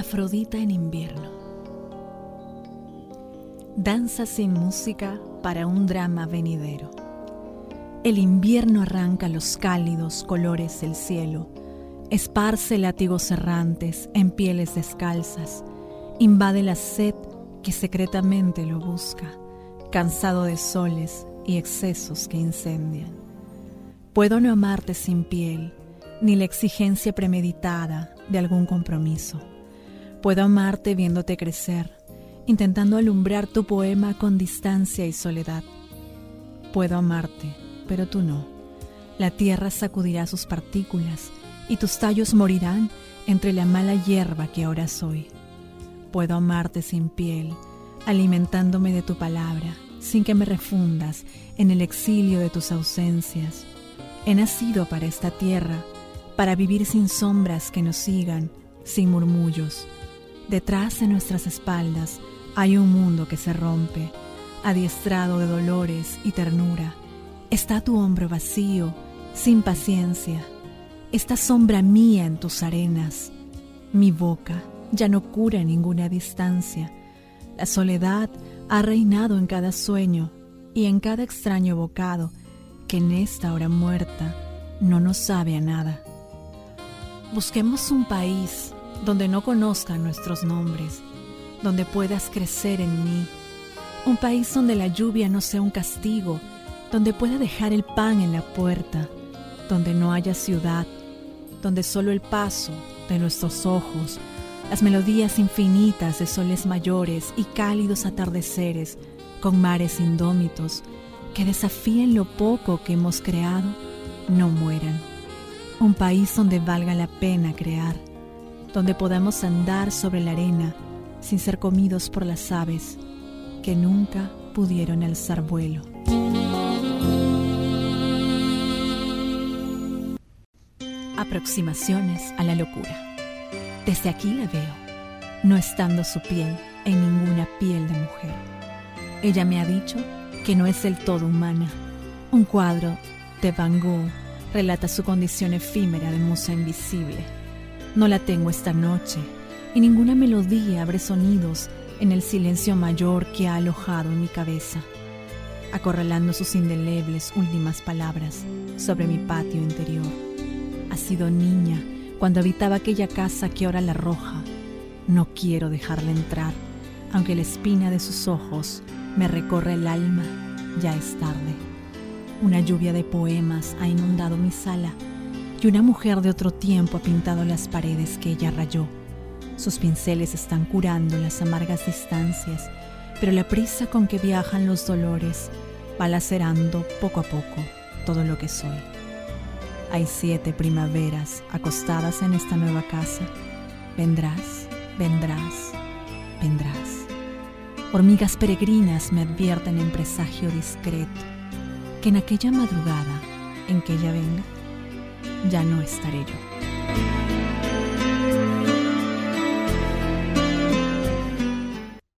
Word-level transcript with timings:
Afrodita 0.00 0.56
en 0.56 0.70
invierno. 0.70 1.28
Danza 3.76 4.24
sin 4.24 4.54
música 4.54 5.20
para 5.42 5.66
un 5.66 5.86
drama 5.86 6.24
venidero. 6.24 6.90
El 8.02 8.16
invierno 8.16 8.80
arranca 8.80 9.28
los 9.28 9.58
cálidos 9.58 10.24
colores 10.24 10.80
del 10.80 10.94
cielo, 10.94 11.50
esparce 12.08 12.78
látigos 12.78 13.30
errantes 13.30 14.08
en 14.14 14.30
pieles 14.30 14.74
descalzas, 14.74 15.62
invade 16.18 16.62
la 16.62 16.76
sed 16.76 17.14
que 17.62 17.70
secretamente 17.70 18.64
lo 18.64 18.80
busca, 18.80 19.30
cansado 19.92 20.44
de 20.44 20.56
soles 20.56 21.26
y 21.44 21.58
excesos 21.58 22.26
que 22.26 22.38
incendian. 22.38 23.14
Puedo 24.14 24.40
no 24.40 24.50
amarte 24.50 24.94
sin 24.94 25.24
piel, 25.24 25.74
ni 26.22 26.36
la 26.36 26.44
exigencia 26.44 27.12
premeditada 27.12 28.14
de 28.30 28.38
algún 28.38 28.64
compromiso. 28.64 29.38
Puedo 30.22 30.44
amarte 30.44 30.94
viéndote 30.94 31.38
crecer, 31.38 31.96
intentando 32.46 32.98
alumbrar 32.98 33.46
tu 33.46 33.64
poema 33.64 34.18
con 34.18 34.36
distancia 34.36 35.06
y 35.06 35.12
soledad. 35.14 35.64
Puedo 36.74 36.98
amarte, 36.98 37.56
pero 37.88 38.06
tú 38.06 38.20
no. 38.20 38.46
La 39.18 39.30
tierra 39.30 39.70
sacudirá 39.70 40.26
sus 40.26 40.44
partículas 40.44 41.30
y 41.70 41.78
tus 41.78 41.98
tallos 41.98 42.34
morirán 42.34 42.90
entre 43.26 43.54
la 43.54 43.64
mala 43.64 43.94
hierba 43.94 44.48
que 44.48 44.64
ahora 44.64 44.88
soy. 44.88 45.28
Puedo 46.12 46.34
amarte 46.34 46.82
sin 46.82 47.08
piel, 47.08 47.54
alimentándome 48.04 48.92
de 48.92 49.00
tu 49.00 49.16
palabra, 49.16 49.74
sin 50.00 50.22
que 50.22 50.34
me 50.34 50.44
refundas 50.44 51.24
en 51.56 51.70
el 51.70 51.80
exilio 51.80 52.40
de 52.40 52.50
tus 52.50 52.72
ausencias. 52.72 53.64
He 54.26 54.34
nacido 54.34 54.84
para 54.84 55.06
esta 55.06 55.30
tierra, 55.30 55.82
para 56.36 56.56
vivir 56.56 56.84
sin 56.84 57.08
sombras 57.08 57.70
que 57.70 57.80
nos 57.80 57.96
sigan, 57.96 58.50
sin 58.84 59.10
murmullos. 59.10 59.86
Detrás 60.50 60.98
de 60.98 61.06
nuestras 61.06 61.46
espaldas 61.46 62.18
hay 62.56 62.76
un 62.76 62.90
mundo 62.90 63.28
que 63.28 63.36
se 63.36 63.52
rompe, 63.52 64.10
adiestrado 64.64 65.38
de 65.38 65.46
dolores 65.46 66.18
y 66.24 66.32
ternura. 66.32 66.92
Está 67.50 67.82
tu 67.82 67.96
hombro 67.96 68.28
vacío, 68.28 68.92
sin 69.32 69.62
paciencia. 69.62 70.44
Esta 71.12 71.36
sombra 71.36 71.82
mía 71.82 72.26
en 72.26 72.36
tus 72.36 72.64
arenas. 72.64 73.30
Mi 73.92 74.10
boca 74.10 74.60
ya 74.90 75.06
no 75.08 75.22
cura 75.22 75.62
ninguna 75.62 76.08
distancia. 76.08 76.90
La 77.56 77.64
soledad 77.64 78.28
ha 78.68 78.82
reinado 78.82 79.38
en 79.38 79.46
cada 79.46 79.70
sueño 79.70 80.32
y 80.74 80.86
en 80.86 80.98
cada 80.98 81.22
extraño 81.22 81.76
bocado 81.76 82.32
que 82.88 82.96
en 82.96 83.12
esta 83.12 83.52
hora 83.54 83.68
muerta 83.68 84.34
no 84.80 84.98
nos 84.98 85.16
sabe 85.16 85.56
a 85.56 85.60
nada. 85.60 86.02
Busquemos 87.32 87.92
un 87.92 88.04
país 88.04 88.74
donde 89.04 89.28
no 89.28 89.42
conozcan 89.42 90.02
nuestros 90.02 90.44
nombres, 90.44 91.00
donde 91.62 91.84
puedas 91.84 92.30
crecer 92.30 92.80
en 92.80 93.04
mí, 93.04 93.26
un 94.06 94.16
país 94.16 94.52
donde 94.54 94.74
la 94.76 94.86
lluvia 94.86 95.28
no 95.28 95.40
sea 95.40 95.60
un 95.60 95.70
castigo, 95.70 96.40
donde 96.90 97.12
pueda 97.12 97.38
dejar 97.38 97.72
el 97.72 97.82
pan 97.82 98.20
en 98.20 98.32
la 98.32 98.42
puerta, 98.42 99.08
donde 99.68 99.94
no 99.94 100.12
haya 100.12 100.34
ciudad, 100.34 100.86
donde 101.62 101.82
solo 101.82 102.10
el 102.10 102.20
paso 102.20 102.72
de 103.08 103.18
nuestros 103.18 103.66
ojos, 103.66 104.18
las 104.70 104.82
melodías 104.82 105.38
infinitas 105.38 106.18
de 106.18 106.26
soles 106.26 106.66
mayores 106.66 107.34
y 107.36 107.44
cálidos 107.44 108.06
atardeceres 108.06 108.98
con 109.40 109.60
mares 109.60 110.00
indómitos 110.00 110.82
que 111.34 111.44
desafíen 111.44 112.14
lo 112.14 112.24
poco 112.24 112.82
que 112.82 112.94
hemos 112.94 113.20
creado, 113.20 113.68
no 114.28 114.48
mueran. 114.48 115.00
Un 115.78 115.94
país 115.94 116.34
donde 116.36 116.58
valga 116.58 116.94
la 116.94 117.06
pena 117.06 117.52
crear, 117.54 117.96
donde 118.72 118.94
podamos 118.94 119.44
andar 119.44 119.90
sobre 119.90 120.20
la 120.20 120.32
arena 120.32 120.74
sin 121.20 121.38
ser 121.38 121.58
comidos 121.58 122.08
por 122.10 122.24
las 122.24 122.50
aves 122.52 122.98
que 123.62 123.76
nunca 123.76 124.30
pudieron 124.54 125.02
alzar 125.02 125.42
vuelo. 125.42 125.82
Aproximaciones 131.16 132.32
a 132.38 132.44
la 132.44 132.54
locura. 132.54 133.16
Desde 133.86 134.08
aquí 134.08 134.32
la 134.32 134.46
veo, 134.46 134.74
no 135.42 135.56
estando 135.56 136.04
su 136.04 136.20
piel 136.20 136.56
en 136.84 137.00
ninguna 137.00 137.48
piel 137.58 137.86
de 137.86 137.94
mujer. 137.94 138.34
Ella 139.22 139.44
me 139.44 139.60
ha 139.60 139.66
dicho 139.66 139.96
que 140.46 140.56
no 140.56 140.66
es 140.66 140.82
del 140.82 140.96
todo 140.98 141.26
humana. 141.26 141.68
Un 142.30 142.44
cuadro 142.44 142.96
de 143.42 143.52
Van 143.52 143.80
Gogh 143.80 144.10
relata 144.54 144.88
su 144.88 145.04
condición 145.04 145.52
efímera 145.52 146.10
de 146.10 146.18
musa 146.18 146.52
invisible. 146.52 147.39
No 147.96 148.06
la 148.06 148.20
tengo 148.20 148.50
esta 148.50 148.72
noche 148.72 149.18
y 149.74 149.80
ninguna 149.80 150.14
melodía 150.14 150.82
abre 150.82 151.00
sonidos 151.00 151.68
en 151.98 152.12
el 152.12 152.22
silencio 152.22 152.76
mayor 152.76 153.26
que 153.32 153.48
ha 153.48 153.56
alojado 153.56 154.10
en 154.10 154.20
mi 154.20 154.28
cabeza, 154.28 154.80
acorralando 155.72 156.32
sus 156.32 156.54
indelebles 156.54 157.32
últimas 157.34 157.80
palabras 157.80 158.44
sobre 158.76 159.08
mi 159.08 159.18
patio 159.18 159.60
interior. 159.60 160.06
Ha 160.90 160.96
sido 160.96 161.30
niña 161.30 161.82
cuando 162.20 162.38
habitaba 162.38 162.76
aquella 162.76 163.08
casa 163.08 163.48
que 163.48 163.66
ahora 163.66 163.80
la 163.80 163.90
arroja. 163.90 164.40
No 165.08 165.26
quiero 165.34 165.68
dejarla 165.68 166.12
entrar, 166.12 166.52
aunque 167.12 167.34
la 167.34 167.42
espina 167.42 167.90
de 167.90 167.98
sus 167.98 168.28
ojos 168.28 168.84
me 169.16 169.26
recorre 169.26 169.72
el 169.72 169.88
alma, 169.88 170.22
ya 170.80 170.94
es 170.94 171.18
tarde. 171.18 171.56
Una 172.40 172.60
lluvia 172.60 172.92
de 172.92 173.02
poemas 173.02 173.76
ha 173.80 173.88
inundado 173.88 174.36
mi 174.36 174.52
sala 174.52 174.92
y 175.62 175.66
una 175.66 175.82
mujer 175.82 176.22
de 176.22 176.30
otro 176.30 176.50
tiempo 176.50 176.96
ha 176.96 177.00
pintado 177.00 177.44
las 177.44 177.68
paredes 177.68 178.16
que 178.16 178.30
ella 178.30 178.50
rayó. 178.50 178.86
Sus 179.56 179.78
pinceles 179.78 180.32
están 180.32 180.64
curando 180.64 181.18
las 181.18 181.42
amargas 181.42 181.84
distancias, 181.84 182.70
pero 183.20 183.30
la 183.32 183.46
prisa 183.46 183.86
con 183.86 184.06
que 184.06 184.18
viajan 184.18 184.66
los 184.66 184.86
dolores 184.86 185.50
va 186.00 186.08
lacerando 186.08 186.86
poco 187.00 187.20
a 187.20 187.24
poco 187.24 187.62
todo 188.06 188.24
lo 188.24 188.38
que 188.38 188.48
soy. 188.48 188.78
Hay 189.92 190.06
siete 190.06 190.54
primaveras 190.54 191.42
acostadas 191.52 192.22
en 192.22 192.32
esta 192.32 192.56
nueva 192.56 192.82
casa. 192.88 193.22
Vendrás, 193.98 194.66
vendrás, 194.98 195.72
vendrás. 196.40 197.04
Hormigas 197.92 198.36
peregrinas 198.36 199.12
me 199.12 199.22
advierten 199.22 199.78
en 199.78 199.90
presagio 199.90 200.50
discreto 200.50 201.20
que 202.00 202.08
en 202.08 202.16
aquella 202.16 202.50
madrugada 202.50 203.20
en 203.68 203.82
que 203.82 203.92
ella 203.92 204.12
venga, 204.12 204.42
ya 205.50 205.62
no 205.62 205.80
estaré 205.82 206.24
yo. 206.24 207.19